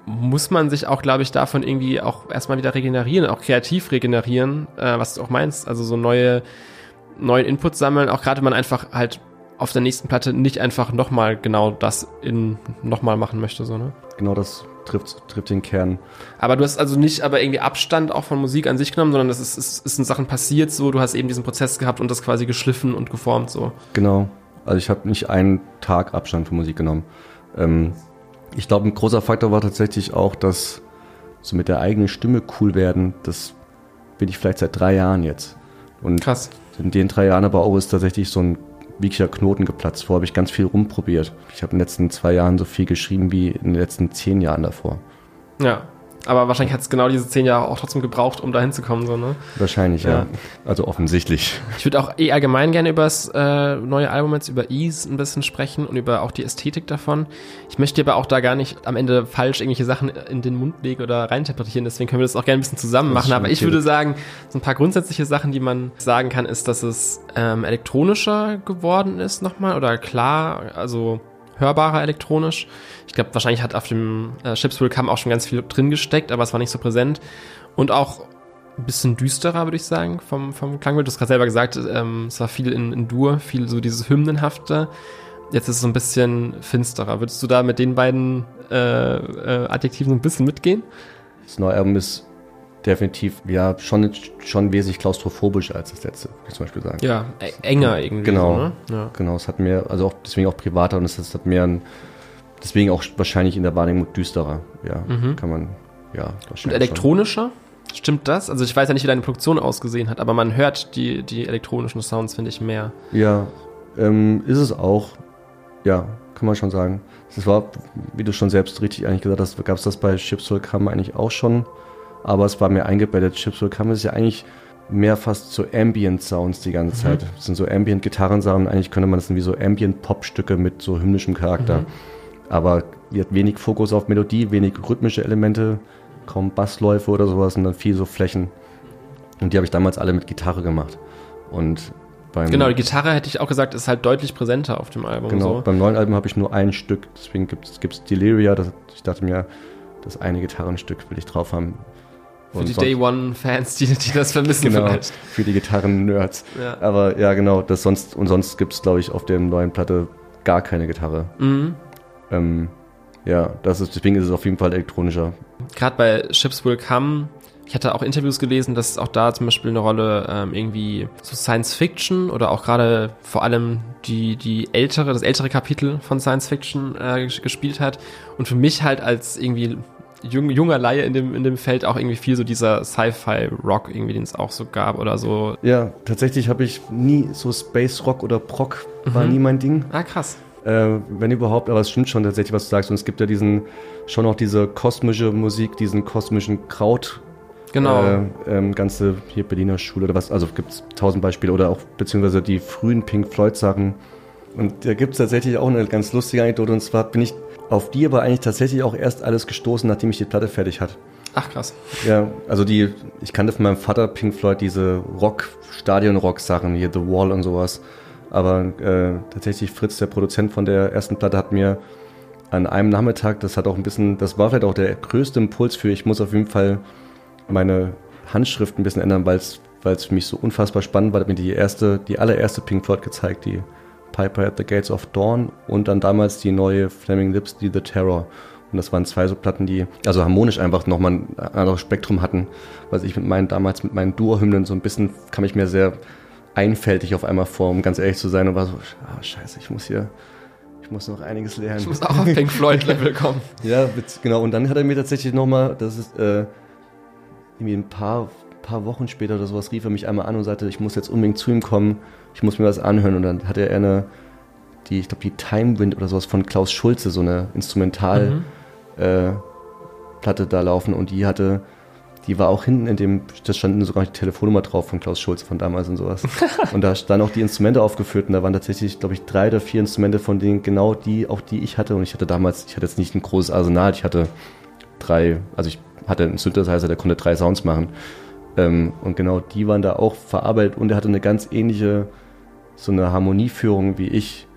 [0.05, 4.67] muss man sich auch, glaube ich, davon irgendwie auch erstmal wieder regenerieren, auch kreativ regenerieren,
[4.77, 5.67] äh, was du auch meinst.
[5.67, 6.43] Also so neue,
[7.17, 9.19] neuen Input sammeln, auch gerade wenn man einfach halt
[9.57, 13.93] auf der nächsten Platte nicht einfach nochmal genau das in nochmal machen möchte, so, ne?
[14.17, 15.99] Genau das trifft, trifft den Kern.
[16.37, 19.29] Aber du hast also nicht aber irgendwie Abstand auch von Musik an sich genommen, sondern
[19.29, 22.11] das ist, ist, ist in Sachen passiert so, du hast eben diesen Prozess gehabt und
[22.11, 23.71] das quasi geschliffen und geformt so.
[23.93, 24.27] Genau.
[24.65, 27.03] Also ich habe nicht einen Tag Abstand von Musik genommen.
[27.57, 27.93] Ähm,
[28.55, 30.81] ich glaube, ein großer Faktor war tatsächlich auch, dass
[31.41, 33.53] so mit der eigenen Stimme cool werden, das
[34.17, 35.57] bin ich vielleicht seit drei Jahren jetzt.
[36.01, 36.49] Und Krass.
[36.79, 38.57] in den drei Jahren aber auch ist tatsächlich so ein
[38.99, 40.05] wirklicher Knoten geplatzt.
[40.05, 41.33] Vorher habe ich ganz viel rumprobiert.
[41.53, 44.41] Ich habe in den letzten zwei Jahren so viel geschrieben wie in den letzten zehn
[44.41, 44.99] Jahren davor.
[45.61, 45.83] Ja.
[46.25, 49.17] Aber wahrscheinlich hat es genau diese zehn Jahre auch trotzdem gebraucht, um da hinzukommen, so,
[49.17, 49.35] ne?
[49.57, 50.19] Wahrscheinlich, ja.
[50.19, 50.25] Ja.
[50.63, 51.59] Also offensichtlich.
[51.77, 55.17] Ich würde auch eh allgemein gerne über das äh, neue Album jetzt, über Ease ein
[55.17, 57.27] bisschen sprechen und über auch die Ästhetik davon.
[57.69, 60.75] Ich möchte aber auch da gar nicht am Ende falsch irgendwelche Sachen in den Mund
[60.81, 63.33] legen oder reininterpretieren, deswegen können wir das auch gerne ein bisschen zusammen machen.
[63.33, 64.15] Aber ich würde sagen,
[64.49, 69.19] so ein paar grundsätzliche Sachen, die man sagen kann, ist, dass es ähm, elektronischer geworden
[69.19, 71.19] ist nochmal oder klar, also
[71.63, 72.67] hörbarer elektronisch.
[73.07, 76.31] Ich glaube, wahrscheinlich hat auf dem äh, Chips Will auch schon ganz viel drin gesteckt,
[76.31, 77.19] aber es war nicht so präsent.
[77.75, 78.25] Und auch
[78.77, 81.07] ein bisschen düsterer, würde ich sagen, vom, vom Klangbild.
[81.07, 84.09] Du hast gerade selber gesagt, ähm, es war viel in, in Dur, viel so dieses
[84.09, 84.87] Hymnenhafte.
[85.51, 87.19] Jetzt ist es so ein bisschen finsterer.
[87.19, 90.83] Würdest du da mit den beiden äh, äh, Adjektiven so ein bisschen mitgehen?
[91.43, 92.25] Das neue Album ist
[92.85, 96.97] definitiv ja schon, schon wesentlich klaustrophobisch als das letzte, würde ich zum Beispiel sagen.
[97.01, 98.23] Ja, e- enger irgendwie.
[98.23, 98.55] Genau.
[98.55, 98.71] So, ne?
[98.91, 99.09] ja.
[99.13, 101.81] Genau, es hat mehr, also auch deswegen auch privater und es hat mehr ein,
[102.61, 104.61] deswegen auch wahrscheinlich in der Wahrnehmung düsterer.
[104.87, 105.03] Ja,
[105.35, 105.69] kann man,
[106.13, 106.75] ja, Und wahrscheinlich.
[106.81, 107.51] elektronischer?
[107.93, 108.49] Stimmt das?
[108.49, 111.47] Also ich weiß ja nicht, wie deine Produktion ausgesehen hat, aber man hört die, die
[111.47, 112.91] elektronischen Sounds, finde ich, mehr.
[113.11, 113.19] Schon.
[113.19, 113.47] Ja,
[113.97, 115.09] ähm, ist es auch.
[115.83, 117.01] Ja, kann man schon sagen.
[117.35, 117.65] Das war,
[118.15, 120.89] wie du schon selbst richtig eigentlich gesagt hast, gab es das bei Chips Will Come
[120.89, 121.65] eigentlich auch schon,
[122.23, 123.35] aber es war mehr eingebettet.
[123.35, 124.45] Chips Will Come ist ja eigentlich
[124.89, 127.25] mehr fast so Ambient-Sounds die ganze Zeit.
[127.35, 128.67] Das sind so Ambient-Gitarrensound.
[128.67, 131.85] Eigentlich könnte man das wie so Ambient-Pop-Stücke mit so hymnischem Charakter.
[132.49, 135.79] Aber die hat wenig Fokus auf Melodie, wenig rhythmische Elemente,
[136.25, 138.49] kaum Bassläufe oder sowas und dann viel so Flächen.
[139.41, 140.97] Und die habe ich damals alle mit Gitarre gemacht.
[141.51, 141.93] Und
[142.33, 145.29] Genau, die Gitarre hätte ich auch gesagt, ist halt deutlich präsenter auf dem Album.
[145.29, 145.61] genau, So.
[145.61, 148.55] beim neuen Album habe ich nur ein Stück, deswegen gibt es Deliria.
[148.55, 149.45] Das, ich dachte mir,
[150.03, 151.75] das eine Gitarrenstück will ich drauf haben.
[152.53, 155.11] Für die Day One-Fans, die, die das vermissen Genau, vielleicht.
[155.31, 156.45] für die Gitarren-Nerds.
[156.61, 156.77] Ja.
[156.81, 160.07] Aber ja, genau, das sonst, und sonst gibt es, glaube ich, auf der neuen Platte
[160.43, 161.25] gar keine Gitarre.
[161.39, 161.75] Mhm.
[162.31, 162.69] Ähm,
[163.25, 165.33] ja, das ist, deswegen ist es auf jeden Fall elektronischer.
[165.75, 167.29] Gerade bei Ships Will Come,
[167.65, 171.33] ich hatte auch Interviews gelesen, dass auch da zum Beispiel eine Rolle ähm, irgendwie so
[171.35, 176.49] Science Fiction oder auch gerade vor allem die, die ältere, das ältere Kapitel von Science
[176.49, 177.99] Fiction äh, ges- gespielt hat.
[178.37, 179.77] Und für mich halt als irgendwie
[180.23, 184.13] jung, junger Laie in dem, in dem Feld auch irgendwie viel so dieser Sci-Fi-Rock irgendwie,
[184.13, 185.55] den es auch so gab oder so.
[185.61, 189.31] Ja, tatsächlich habe ich nie so Space Rock oder Proc war Mhm.
[189.31, 189.85] nie mein Ding.
[189.91, 190.37] Ah, krass.
[190.65, 192.89] Äh, wenn überhaupt, aber es stimmt schon tatsächlich, was du sagst.
[192.89, 193.63] Und es gibt ja diesen,
[194.07, 197.19] schon auch diese kosmische Musik, diesen kosmischen Kraut.
[197.73, 198.03] Genau.
[198.03, 201.79] Äh, ähm, ganze hier Berliner Schule oder was, also gibt es tausend Beispiele oder auch
[201.97, 203.95] beziehungsweise die frühen Pink Floyd Sachen.
[204.55, 207.33] Und da gibt es tatsächlich auch eine ganz lustige Anekdote und zwar bin ich
[207.69, 210.95] auf die aber eigentlich tatsächlich auch erst alles gestoßen, nachdem ich die Platte fertig hatte.
[211.35, 211.73] Ach, krass.
[212.05, 216.99] Ja, also die, ich kannte von meinem Vater Pink Floyd diese Rock, Stadion-Rock-Sachen, hier The
[216.99, 217.81] Wall und sowas.
[218.29, 221.79] Aber äh, tatsächlich Fritz, der Produzent von der ersten Platte, hat mir
[222.51, 225.75] an einem Nachmittag, das hat auch ein bisschen, das war vielleicht auch der größte Impuls
[225.75, 226.79] für, ich muss auf jeden Fall
[227.47, 227.93] meine
[228.31, 231.27] Handschrift ein bisschen ändern, weil es weil es für mich so unfassbar spannend war, hat
[231.27, 233.61] mir die erste, die allererste Pink Floyd gezeigt, die
[234.13, 237.81] Piper at the Gates of Dawn und dann damals die neue Flaming Lips, die The
[237.81, 238.27] Terror.
[238.71, 242.47] Und das waren zwei so Platten, die also harmonisch einfach nochmal ein anderes Spektrum hatten,
[242.89, 245.93] was ich mit meinen damals mit meinen Dur-Hymnen so ein bisschen kam ich mir sehr
[246.55, 248.73] einfältig auf einmal vor, um ganz ehrlich zu sein und war so,
[249.05, 250.09] ah, scheiße, ich muss hier,
[250.81, 251.79] ich muss noch einiges lernen.
[251.79, 253.41] Ich muss auch auf Pink Floyd-Level kommen.
[253.63, 253.89] Ja,
[254.21, 254.41] genau.
[254.41, 256.45] Und dann hat er mir tatsächlich nochmal, das ist äh,
[257.57, 258.29] irgendwie ein paar,
[258.63, 261.09] paar Wochen später oder sowas, rief er mich einmal an und sagte, ich muss jetzt
[261.09, 261.99] unbedingt zu ihm kommen,
[262.33, 263.15] ich muss mir was anhören.
[263.15, 264.05] Und dann hatte er eine,
[264.87, 268.41] die, ich glaube, die Time Wind oder sowas von Klaus Schulze, so eine Instrumental
[268.97, 269.33] äh,
[270.21, 271.61] Platte da laufen und die hatte,
[272.27, 275.45] die war auch hinten in dem, da stand sogar die Telefonnummer drauf von Klaus Schulze
[275.45, 276.23] von damals und sowas.
[276.73, 279.59] und da standen auch die Instrumente aufgeführt und da waren tatsächlich, glaube ich, drei oder
[279.59, 281.95] vier Instrumente von denen genau die, auch die ich hatte.
[281.95, 284.27] Und ich hatte damals, ich hatte jetzt nicht ein großes Arsenal, ich hatte
[284.99, 287.89] drei, also ich hatte einen Synthesizer, der konnte drei Sounds machen.
[288.57, 292.07] Ähm, und genau die waren da auch verarbeitet und er hatte eine ganz ähnliche,
[292.75, 294.47] so eine Harmonieführung wie ich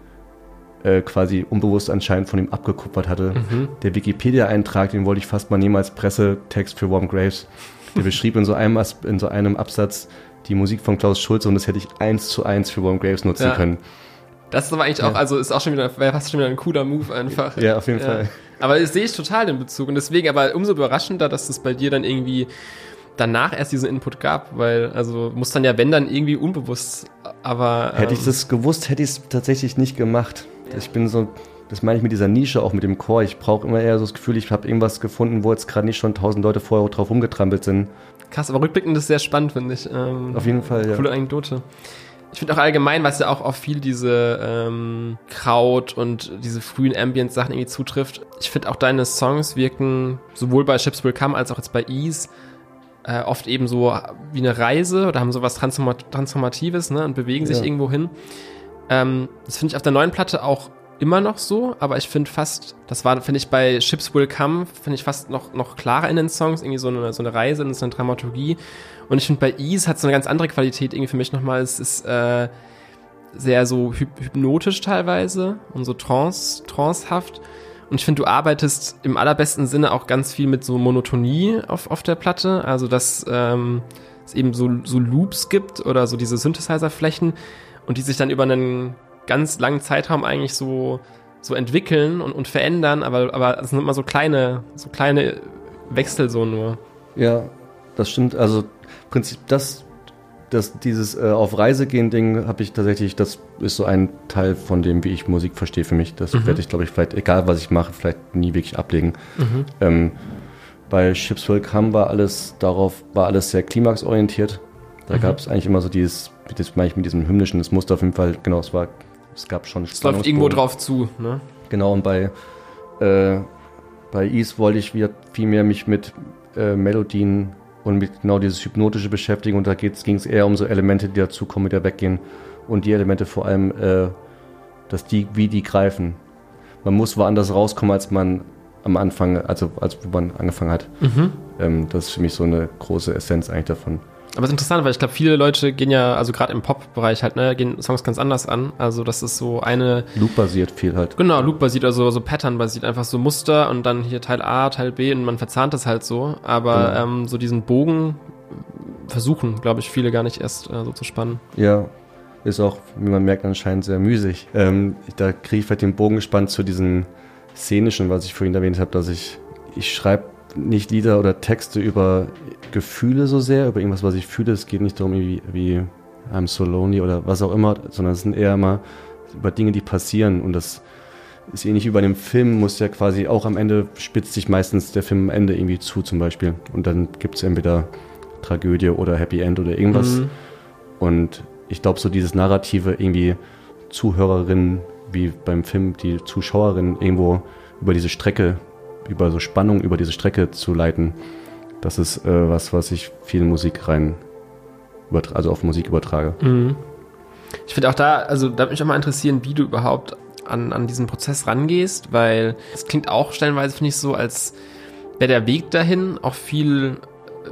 [0.85, 3.32] äh, quasi unbewusst anscheinend von ihm abgekupfert hatte.
[3.50, 3.68] Mhm.
[3.82, 7.48] Der Wikipedia-Eintrag, den wollte ich fast mal nehmen als Pressetext für Warm Graves.
[7.96, 10.09] Der beschrieb in so einem, in so einem Absatz
[10.48, 13.24] die Musik von Klaus Schulze und das hätte ich eins zu eins für Warm Graves
[13.24, 13.54] nutzen Ja.
[13.54, 13.78] können.
[14.50, 16.54] Das ist aber eigentlich auch, also ist auch schon wieder, wäre fast schon wieder ein
[16.56, 17.56] cooler Move einfach.
[17.56, 18.28] Ja, auf jeden Fall.
[18.61, 19.88] Aber das sehe ich total den Bezug.
[19.88, 22.46] Und deswegen, aber umso überraschender, dass es bei dir dann irgendwie
[23.16, 27.07] danach erst diesen Input gab, weil, also muss dann ja, wenn dann irgendwie unbewusst,
[27.42, 27.92] aber.
[27.96, 30.46] Hätte ich ähm, das gewusst, hätte ich es tatsächlich nicht gemacht.
[30.76, 31.29] Ich bin so,
[31.68, 33.22] das meine ich mit dieser Nische, auch mit dem Chor.
[33.22, 35.98] Ich brauche immer eher so das Gefühl, ich habe irgendwas gefunden, wo jetzt gerade nicht
[35.98, 37.88] schon tausend Leute vorher drauf rumgetrampelt sind.
[38.31, 39.88] Krass, aber rückblickend ist sehr spannend, finde ich.
[39.90, 40.96] Ähm, Auf jeden Fall, ja.
[40.96, 41.62] Coole Anekdote.
[42.33, 46.94] Ich finde auch allgemein, was ja auch auf viel diese ähm, Kraut und diese frühen
[46.94, 48.20] Ambient-Sachen irgendwie zutrifft.
[48.40, 51.85] Ich finde auch deine Songs wirken sowohl bei Ships Will Come als auch jetzt bei
[51.88, 52.29] Ease
[53.07, 53.97] äh, oft eben so
[54.33, 57.64] wie eine Reise oder haben so was Transformat Transformatives ne, und bewegen sich ja.
[57.64, 58.11] irgendwo hin.
[58.90, 62.31] Ähm, das finde ich auf der neuen Platte auch immer noch so, aber ich finde
[62.31, 66.09] fast, das war, finde ich, bei Ships Will Come, finde ich fast noch, noch klarer
[66.09, 68.57] in den Songs, irgendwie so eine, so eine Reise in so eine Dramaturgie.
[69.09, 71.61] Und ich finde, bei Ease hat so eine ganz andere Qualität irgendwie für mich nochmal.
[71.61, 72.49] Es ist äh,
[73.35, 77.40] sehr so hyp hypnotisch teilweise und so trance, trancehaft.
[77.90, 81.90] Und ich finde, du arbeitest im allerbesten Sinne auch ganz viel mit so Monotonie auf,
[81.90, 82.64] auf der Platte.
[82.64, 83.83] Also, dass ähm,
[84.25, 87.35] es eben so, so Loops gibt oder so diese Synthesizer-Flächen
[87.87, 88.96] und die sich dann über einen
[89.27, 91.01] ganz langen Zeitraum eigentlich so,
[91.40, 95.40] so entwickeln und, und verändern, aber, aber es sind immer so kleine, so kleine
[95.90, 96.79] Wechsel so nur.
[97.14, 97.49] Ja,
[97.94, 98.35] das stimmt.
[98.35, 98.64] Also
[99.11, 99.85] Prinzip, das,
[100.50, 104.54] das dieses äh, auf Reise gehen Ding habe ich tatsächlich, das ist so ein Teil
[104.54, 106.14] von dem, wie ich Musik verstehe für mich.
[106.14, 106.46] Das mhm.
[106.46, 109.14] werde ich, glaube ich, vielleicht, egal was ich mache, vielleicht nie wirklich ablegen.
[109.37, 109.64] Mhm.
[109.80, 110.12] Ähm,
[110.88, 114.61] bei Ships Will Come war alles darauf, war alles sehr klimaxorientiert.
[115.06, 115.20] Da mhm.
[115.20, 118.02] gab es eigentlich immer so dieses, das meine ich mit diesem hymnischen, das musste auf
[118.02, 118.88] jeden Fall, genau, es war,
[119.35, 121.40] es gab schon Es läuft irgendwo drauf zu, ne?
[121.68, 122.30] Genau, und bei,
[123.00, 123.40] äh,
[124.12, 126.12] bei Ease wollte ich wieder viel mehr mich mit
[126.56, 127.52] äh, Melodien
[127.87, 129.57] und mit genau dieses hypnotische beschäftigen.
[129.57, 132.18] Und da ging es eher um so Elemente, die dazukommen, die da weggehen.
[132.66, 134.09] Und die Elemente vor allem, äh,
[134.88, 136.16] dass die, wie die greifen.
[136.83, 138.40] Man muss woanders rauskommen, als man
[138.83, 140.88] am Anfang, also als wo man angefangen hat.
[141.01, 141.33] Mhm.
[141.61, 144.01] Ähm, das ist für mich so eine große Essenz eigentlich davon.
[144.37, 147.22] Aber es ist interessant, weil ich glaube, viele Leute gehen ja, also gerade im Pop-Bereich
[147.22, 148.72] halt, ne, gehen Songs ganz anders an.
[148.79, 150.05] Also das ist so eine.
[150.14, 151.16] Loop-basiert viel halt.
[151.16, 155.12] Genau, Loop-basiert, also so Pattern-basiert, einfach so Muster und dann hier Teil A, Teil B
[155.12, 156.37] und man verzahnt das halt so.
[156.42, 157.03] Aber genau.
[157.03, 158.16] ähm, so diesen Bogen
[159.09, 161.40] versuchen, glaube ich, viele gar nicht erst äh, so zu spannen.
[161.57, 161.88] Ja,
[162.44, 164.49] ist auch, wie man merkt, anscheinend sehr müßig.
[164.55, 167.07] Ähm, da kriege ich halt den Bogen gespannt zu diesen
[167.55, 169.38] szenischen, was ich vorhin erwähnt habe, dass ich,
[169.75, 170.25] ich schreibe
[170.57, 172.29] nicht Lieder oder Texte über
[172.73, 174.53] Gefühle so sehr, über irgendwas, was ich fühle.
[174.53, 175.83] Es geht nicht darum, wie, wie
[176.33, 178.81] I'm so lonely oder was auch immer, sondern es sind eher immer
[179.35, 180.40] über Dinge, die passieren.
[180.40, 180.83] Und das
[181.53, 184.92] ist ähnlich wie bei einem Film, muss ja quasi auch am Ende spitzt sich meistens
[184.92, 186.55] der Film am Ende irgendwie zu, zum Beispiel.
[186.73, 187.88] Und dann gibt es entweder
[188.42, 190.16] Tragödie oder Happy End oder irgendwas.
[190.16, 190.31] Mhm.
[190.99, 193.37] Und ich glaube, so dieses Narrative irgendwie
[193.90, 194.81] Zuhörerinnen,
[195.12, 197.42] wie beim Film die Zuschauerinnen irgendwo
[197.81, 198.57] über diese Strecke
[199.09, 201.14] über so Spannung über diese Strecke zu leiten,
[201.81, 204.14] das ist äh, was, was ich viel Musik rein,
[205.35, 206.35] also auf Musik übertrage.
[206.40, 206.77] Mhm.
[207.66, 210.16] Ich finde auch da, also da würde mich auch mal interessieren, wie du überhaupt
[210.47, 214.55] an, an diesen Prozess rangehst, weil es klingt auch stellenweise, finde ich, so, als
[215.19, 216.99] wäre der Weg dahin auch viel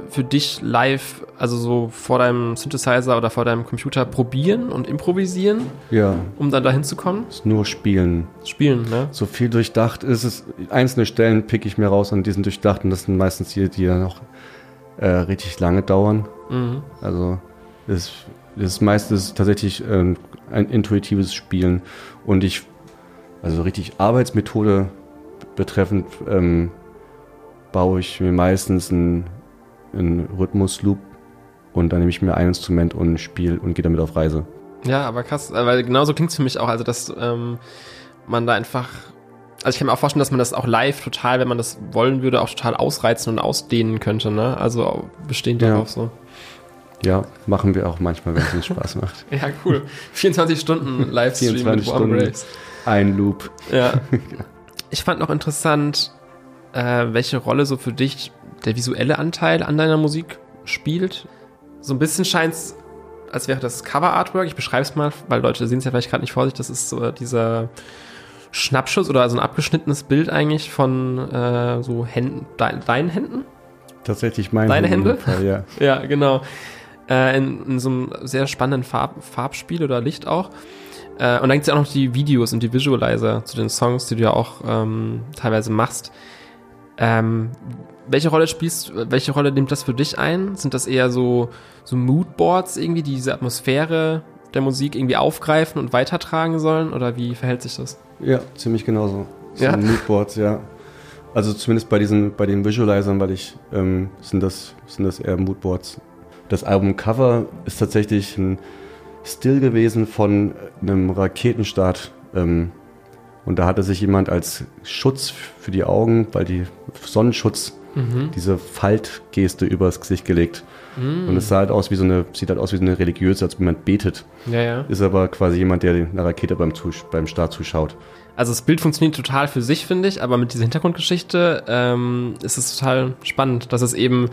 [0.09, 5.61] für dich live, also so vor deinem Synthesizer oder vor deinem Computer probieren und improvisieren?
[5.91, 6.15] Ja.
[6.37, 7.25] Um dann dahin zu kommen?
[7.29, 8.27] Ist nur Spielen.
[8.43, 9.07] Spielen, ne?
[9.11, 10.45] So viel durchdacht ist es.
[10.69, 13.69] Einzelne Stellen pick ich mir raus und die sind durchdacht und das sind meistens die,
[13.69, 14.21] die ja noch
[14.97, 16.27] äh, richtig lange dauern.
[16.49, 16.83] Mhm.
[17.01, 17.39] Also
[17.87, 18.11] das,
[18.55, 20.15] das meiste ist tatsächlich äh,
[20.51, 21.81] ein intuitives Spielen
[22.25, 22.63] und ich,
[23.41, 24.87] also richtig Arbeitsmethode
[25.55, 26.71] betreffend, ähm,
[27.71, 29.25] baue ich mir meistens ein
[29.95, 30.97] in Rhythmusloop
[31.73, 34.45] und dann nehme ich mir ein Instrument und spiele und gehe damit auf Reise.
[34.85, 37.57] Ja, aber krass, weil genauso klingt es für mich auch, also dass ähm,
[38.27, 38.89] man da einfach,
[39.63, 41.79] also ich kann mir auch vorstellen, dass man das auch live total, wenn man das
[41.91, 44.57] wollen würde, auch total ausreizen und ausdehnen könnte, ne?
[44.57, 45.69] Also bestehend ja.
[45.69, 46.11] darauf so.
[47.03, 49.25] Ja, machen wir auch manchmal, wenn es uns Spaß macht.
[49.31, 49.83] ja, cool.
[50.13, 52.33] 24 Stunden Livestream 24 mit Stunden,
[52.85, 53.51] ein Loop.
[53.71, 53.93] Ja.
[54.91, 56.13] Ich fand noch interessant,
[56.71, 58.31] äh, welche Rolle so für dich
[58.65, 61.27] der visuelle Anteil an deiner Musik spielt.
[61.81, 62.75] So ein bisschen scheint es,
[63.31, 64.47] als wäre das Cover-Artwork.
[64.47, 66.53] Ich beschreibe es mal, weil Leute sehen es ja vielleicht gerade nicht vor sich.
[66.53, 67.69] Das ist so dieser
[68.51, 73.45] Schnappschuss oder so ein abgeschnittenes Bild eigentlich von äh, so Händen, de deinen Händen.
[74.03, 75.17] Tatsächlich meine Deine Hände?
[75.17, 75.63] Fall, ja.
[75.79, 76.41] ja, genau.
[77.09, 80.49] Äh, in, in, so einem sehr spannenden Farb, Farbspiel oder Licht auch.
[81.19, 83.69] Äh, und dann gibt es ja auch noch die Videos und die Visualizer zu den
[83.69, 86.11] Songs, die du ja auch ähm, teilweise machst.
[86.97, 87.51] Ähm,
[88.07, 90.55] welche Rolle spielst, welche Rolle nimmt das für dich ein?
[90.55, 91.49] Sind das eher so,
[91.83, 94.21] so Moodboards irgendwie, die diese Atmosphäre
[94.53, 96.93] der Musik irgendwie aufgreifen und weitertragen sollen?
[96.93, 97.97] Oder wie verhält sich das?
[98.19, 99.25] Ja, ziemlich genauso.
[99.53, 99.75] So ja.
[99.77, 100.59] Moodboards, ja.
[101.33, 105.37] Also zumindest bei diesen, bei den Visualizern, weil ich, ähm, sind das, sind das eher
[105.37, 105.99] Moodboards.
[106.49, 108.59] Das Albumcover ist tatsächlich ein
[109.23, 112.11] Still gewesen von einem Raketenstart.
[112.33, 112.71] Ähm,
[113.45, 116.65] Und da hatte sich jemand als Schutz für die Augen, weil die
[117.03, 118.31] Sonnenschutz, mhm.
[118.35, 120.63] diese Faltgeste übers Gesicht gelegt.
[120.97, 121.29] Mhm.
[121.29, 123.45] Und es sah halt aus wie so eine, sieht halt aus wie so eine religiöse,
[123.45, 124.25] als wenn man betet.
[124.45, 124.85] Ja, ja.
[124.87, 126.73] Ist aber quasi jemand, der einer Rakete beim,
[127.11, 127.95] beim Start zuschaut.
[128.35, 132.57] Also das Bild funktioniert total für sich, finde ich, aber mit dieser Hintergrundgeschichte ähm, ist
[132.57, 134.29] es total spannend, dass es eben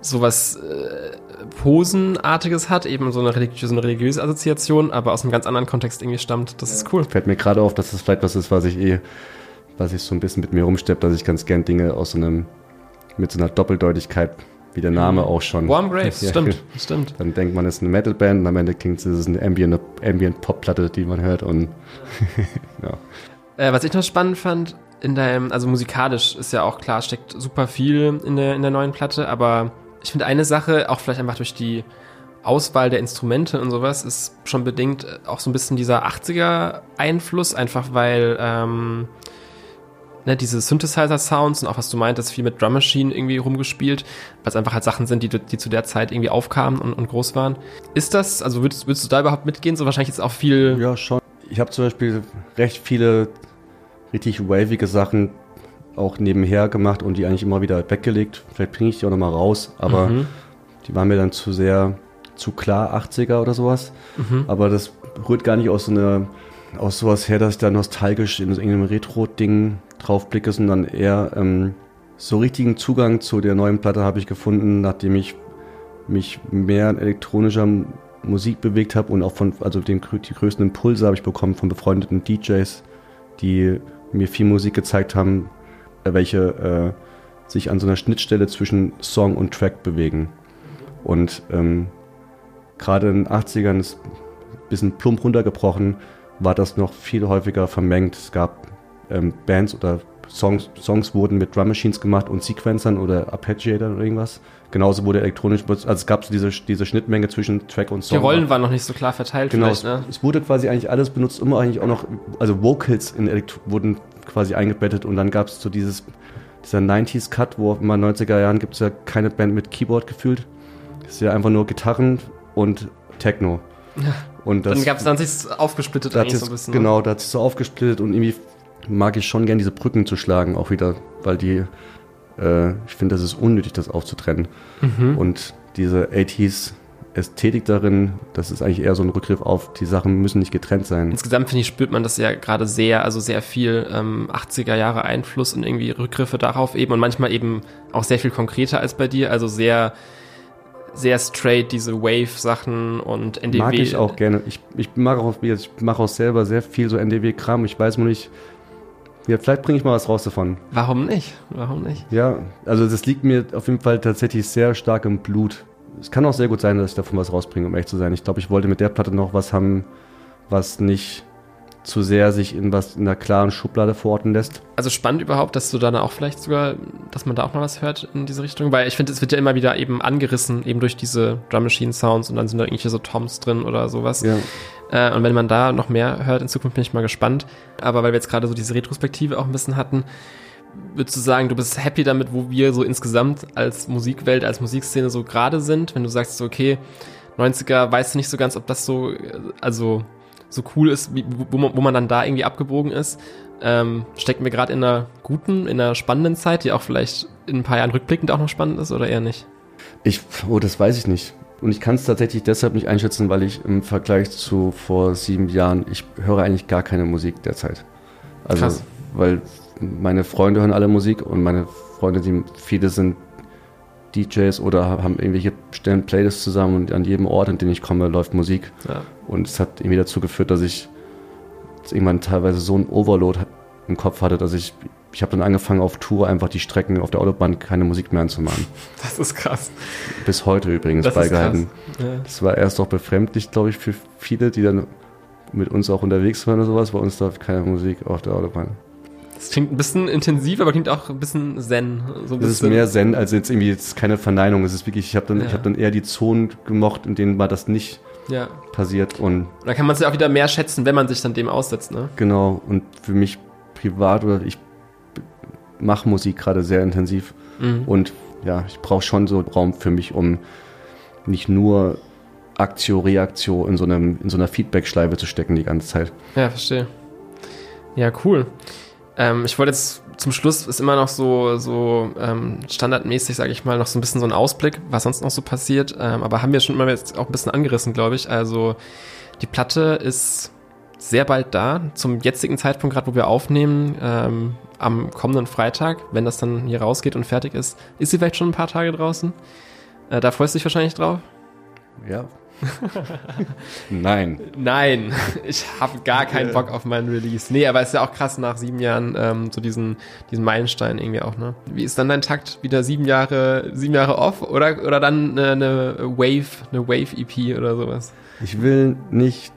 [0.00, 1.16] sowas äh,
[1.62, 6.02] Posenartiges hat, eben so eine religiöse, eine religiöse Assoziation, aber aus einem ganz anderen Kontext
[6.02, 6.62] irgendwie stammt.
[6.62, 7.04] Das ist cool.
[7.04, 9.00] Fällt mir gerade auf, dass das vielleicht was ist, was ich eh,
[9.78, 12.18] was ich so ein bisschen mit mir rumsteppe, dass ich ganz gern Dinge aus so
[12.18, 12.46] einem,
[13.16, 14.30] mit so einer Doppeldeutigkeit,
[14.74, 15.28] wie der Name mhm.
[15.28, 15.68] auch schon.
[15.68, 17.14] Warm Graves, ja, stimmt, stimmt.
[17.18, 19.80] Dann denkt man, es ist eine Metalband und am Ende klingt es, ist eine Ambient,
[20.04, 20.36] Ambient
[20.96, 21.68] die man hört und
[22.82, 22.98] ja.
[23.56, 27.34] Äh, was ich noch spannend fand, in deinem, also musikalisch ist ja auch klar, steckt
[27.36, 29.72] super viel in der, in der neuen Platte, aber
[30.02, 31.84] ich finde eine Sache, auch vielleicht einfach durch die
[32.42, 37.88] Auswahl der Instrumente und sowas, ist schon bedingt auch so ein bisschen dieser 80er-Einfluss, einfach
[37.92, 39.08] weil ähm,
[40.26, 44.04] ne, diese Synthesizer-Sounds und auch was du meintest, viel mit Drum Machine irgendwie rumgespielt,
[44.42, 47.08] weil es einfach halt Sachen sind, die, die zu der Zeit irgendwie aufkamen und, und
[47.08, 47.56] groß waren.
[47.94, 49.76] Ist das, also würdest, würdest du da überhaupt mitgehen?
[49.76, 50.76] So wahrscheinlich jetzt auch viel.
[50.80, 51.20] Ja, schon.
[51.50, 52.22] Ich habe zum Beispiel
[52.56, 53.28] recht viele
[54.12, 55.30] richtig wavige Sachen
[55.96, 58.44] auch nebenher gemacht und die eigentlich immer wieder weggelegt.
[58.52, 60.26] Vielleicht bringe ich die auch nochmal raus, aber mhm.
[60.86, 61.98] die waren mir dann zu sehr,
[62.36, 63.92] zu klar 80er oder sowas.
[64.16, 64.44] Mhm.
[64.48, 64.92] Aber das
[65.28, 66.26] rührt gar nicht aus so einer,
[66.78, 71.74] aus sowas her, dass ich da nostalgisch in irgendeinem Retro-Ding drauf blicke, sondern eher ähm,
[72.16, 75.34] so richtigen Zugang zu der neuen Platte habe ich gefunden, nachdem ich
[76.06, 77.66] mich mehr in elektronischer
[78.22, 81.68] Musik bewegt habe und auch von, also den, die größten Impulse habe ich bekommen von
[81.68, 82.82] befreundeten DJs,
[83.40, 83.80] die
[84.12, 85.50] mir viel Musik gezeigt haben,
[86.04, 90.28] welche äh, sich an so einer Schnittstelle zwischen Song und Track bewegen.
[91.02, 91.88] Und ähm,
[92.78, 95.96] gerade in den 80ern ist ein bisschen plump runtergebrochen,
[96.40, 98.16] war das noch viel häufiger vermengt.
[98.16, 98.73] Es gab
[99.10, 104.02] ähm, Bands oder Songs, Songs wurden mit Drum Machines gemacht und Sequencern oder Arpeggiator oder
[104.02, 104.40] irgendwas.
[104.70, 108.18] Genauso wurde elektronisch, also es gab so diese, diese Schnittmenge zwischen Track und Song.
[108.18, 109.52] Die Rollen waren noch nicht so klar verteilt.
[109.52, 110.04] Genau, ne?
[110.08, 112.04] es wurde quasi eigentlich alles benutzt, immer eigentlich auch noch,
[112.40, 116.04] also Vocals in Elektro wurden quasi eingebettet und dann gab es so dieses,
[116.64, 119.70] dieser 90s Cut, wo immer in den 90er Jahren gibt es ja keine Band mit
[119.70, 120.44] Keyboard gefühlt.
[121.06, 122.18] Es ist ja einfach nur Gitarren
[122.54, 122.88] und
[123.18, 123.60] Techno.
[123.96, 124.14] Ja.
[124.44, 126.72] Und das, dann gab es dann sich aufgesplittet eigentlich so ein bisschen.
[126.72, 126.80] Ne?
[126.80, 128.34] Genau, da hat sich so aufgesplittet und irgendwie
[128.88, 131.64] mag ich schon gern diese Brücken zu schlagen, auch wieder, weil die,
[132.38, 134.48] äh, ich finde, das ist unnötig, das aufzutrennen.
[134.80, 135.18] Mhm.
[135.18, 136.72] Und diese 80s
[137.14, 140.86] Ästhetik darin, das ist eigentlich eher so ein Rückgriff auf, die Sachen müssen nicht getrennt
[140.86, 141.12] sein.
[141.12, 145.04] Insgesamt finde ich, spürt man das ja gerade sehr, also sehr viel ähm, 80er Jahre
[145.04, 147.60] Einfluss und irgendwie Rückgriffe darauf eben und manchmal eben
[147.92, 149.92] auch sehr viel konkreter als bei dir, also sehr
[150.96, 153.58] sehr straight diese Wave-Sachen und NDW.
[153.58, 154.42] Mag ich auch gerne.
[154.46, 157.64] Ich, ich mache auch, ich mache auch selber sehr viel so NDW-Kram.
[157.64, 158.30] Ich weiß nur nicht,
[159.26, 160.58] ja, vielleicht bringe ich mal was raus davon.
[160.70, 161.34] Warum nicht?
[161.50, 162.04] Warum nicht?
[162.10, 165.64] Ja, also das liegt mir auf jeden Fall tatsächlich sehr stark im Blut.
[166.00, 168.12] Es kann auch sehr gut sein, dass ich davon was rausbringe, um echt zu sein.
[168.12, 169.84] Ich glaube, ich wollte mit der Platte noch was haben,
[170.50, 171.24] was nicht
[171.84, 174.62] zu sehr sich in was in einer klaren Schublade verorten lässt.
[174.76, 176.74] Also spannend überhaupt, dass du dann auch vielleicht sogar,
[177.10, 179.32] dass man da auch mal was hört in diese Richtung, weil ich finde, es wird
[179.32, 182.64] ja immer wieder eben angerissen, eben durch diese Drum Machine Sounds und dann sind da
[182.64, 184.22] irgendwelche so Toms drin oder sowas.
[184.22, 184.36] Ja.
[184.90, 187.46] Äh, und wenn man da noch mehr hört in Zukunft, bin ich mal gespannt.
[187.80, 190.04] Aber weil wir jetzt gerade so diese Retrospektive auch ein bisschen hatten,
[190.94, 195.10] würdest du sagen, du bist happy damit, wo wir so insgesamt als Musikwelt, als Musikszene
[195.10, 195.94] so gerade sind?
[195.94, 196.78] Wenn du sagst, so, okay,
[197.38, 199.12] 90er, weißt du nicht so ganz, ob das so,
[199.60, 200.04] also
[200.48, 203.20] so cool ist, wie, wo, man, wo man dann da irgendwie abgebogen ist.
[203.60, 207.58] Ähm, stecken wir gerade in einer guten, in einer spannenden Zeit, die auch vielleicht in
[207.58, 209.46] ein paar Jahren rückblickend auch noch spannend ist oder eher nicht?
[210.02, 211.34] Ich, oh, das weiß ich nicht.
[211.60, 215.48] Und ich kann es tatsächlich deshalb nicht einschätzen, weil ich im Vergleich zu vor sieben
[215.48, 217.84] Jahren, ich höre eigentlich gar keine Musik derzeit.
[218.44, 218.84] Also, Krass.
[219.14, 219.40] weil
[219.80, 221.66] meine Freunde hören alle Musik und meine
[221.98, 223.16] Freunde, die viele sind
[224.14, 228.08] DJs oder haben irgendwelche stellen Playlists zusammen und an jedem Ort, an den ich komme,
[228.08, 228.72] läuft Musik.
[228.88, 229.02] Ja.
[229.26, 230.88] Und es hat irgendwie dazu geführt, dass ich
[231.90, 233.40] irgendwann teilweise so einen Overload
[233.88, 234.74] im Kopf hatte, dass ich,
[235.12, 238.22] ich habe dann angefangen auf Tour einfach die Strecken auf der Autobahn keine Musik mehr
[238.22, 238.66] anzumachen.
[239.02, 239.70] Das ist krass.
[240.24, 241.68] Bis heute übrigens das beigehalten.
[241.98, 242.16] Ja.
[242.22, 244.86] Das war erst auch befremdlich, glaube ich, für viele, die dann
[245.52, 246.92] mit uns auch unterwegs waren oder sowas.
[246.92, 248.68] Bei uns läuft keine Musik auf der Autobahn.
[249.34, 252.02] Das klingt ein bisschen intensiv, aber klingt auch ein bisschen Zen.
[252.26, 254.64] So ein das ist mehr Zen, als jetzt irgendwie jetzt keine Verneinung.
[254.64, 255.52] Es ist wirklich, ich habe dann, ja.
[255.52, 258.48] hab dann eher die Zonen gemocht, in denen war das nicht ja.
[258.72, 259.20] passiert.
[259.20, 261.48] Und da kann man es ja auch wieder mehr schätzen, wenn man sich dann dem
[261.48, 262.08] aussetzt, ne?
[262.16, 262.62] Genau.
[262.66, 263.38] Und für mich
[263.74, 264.58] privat oder ich
[265.78, 267.34] mache Musik gerade sehr intensiv.
[267.58, 267.82] Mhm.
[267.86, 268.12] Und
[268.44, 270.38] ja, ich brauche schon so Raum für mich, um
[271.26, 271.98] nicht nur
[272.56, 276.12] Aktio, Reaktio in so, einem, in so einer Feedback-Schleife zu stecken die ganze Zeit.
[276.36, 276.86] Ja, verstehe.
[277.96, 278.46] Ja, cool.
[279.16, 283.64] Ähm, ich wollte jetzt zum Schluss ist immer noch so, so ähm, standardmäßig, sage ich
[283.64, 285.94] mal, noch so ein bisschen so ein Ausblick, was sonst noch so passiert.
[285.98, 288.30] Ähm, aber haben wir schon mal jetzt auch ein bisschen angerissen, glaube ich.
[288.30, 288.76] Also
[289.40, 290.52] die Platte ist
[290.98, 291.80] sehr bald da.
[291.94, 296.80] Zum jetzigen Zeitpunkt, gerade wo wir aufnehmen, ähm, am kommenden Freitag, wenn das dann hier
[296.80, 299.32] rausgeht und fertig ist, ist sie vielleicht schon ein paar Tage draußen.
[300.10, 301.20] Äh, da freust du dich wahrscheinlich drauf.
[302.08, 302.24] Ja,
[303.90, 304.40] Nein.
[304.56, 305.12] Nein,
[305.44, 307.52] ich habe gar keinen Bock auf meinen Release.
[307.52, 309.96] Nee, aber es ist ja auch krass nach sieben Jahren ähm, so diesen,
[310.30, 311.54] diesen Meilenstein irgendwie auch, ne?
[311.72, 312.58] Wie ist dann dein Takt?
[312.62, 317.76] Wieder sieben Jahre, sieben Jahre off oder, oder dann eine, eine Wave, eine Wave-EP oder
[317.76, 318.12] sowas?
[318.42, 319.52] Ich will nicht,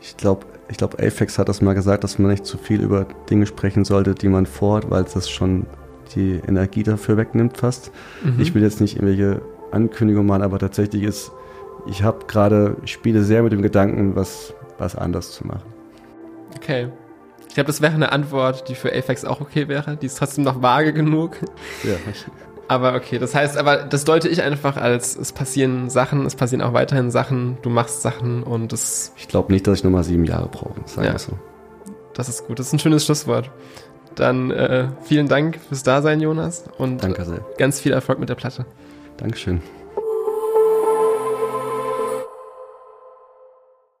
[0.00, 3.06] ich glaube, ich glaube, Apex hat das mal gesagt, dass man nicht zu viel über
[3.30, 5.66] Dinge sprechen sollte, die man vorhat, weil das schon
[6.14, 7.90] die Energie dafür wegnimmt fast.
[8.22, 8.40] Mhm.
[8.40, 11.32] Ich will jetzt nicht irgendwelche Ankündigungen machen, aber tatsächlich ist
[11.86, 15.62] ich habe gerade, spiele sehr mit dem Gedanken, was, was anders zu machen.
[16.56, 16.88] Okay.
[17.48, 19.96] Ich glaube, das wäre eine Antwort, die für Apex auch okay wäre.
[19.96, 21.36] Die ist trotzdem noch vage genug.
[21.82, 21.94] Ja.
[22.68, 26.60] Aber okay, das heißt, aber das deute ich einfach als, es passieren Sachen, es passieren
[26.60, 29.12] auch weiterhin Sachen, du machst Sachen und es.
[29.16, 31.18] Ich glaube nicht, dass ich nochmal sieben Jahre brauche, sagen ja.
[31.18, 31.32] so.
[32.12, 33.50] Das ist gut, das ist ein schönes Schlusswort.
[34.14, 36.64] Dann äh, vielen Dank fürs Dasein, Jonas.
[36.76, 37.44] Und Danke sehr.
[37.56, 38.66] ganz viel Erfolg mit der Platte.
[39.16, 39.62] Dankeschön.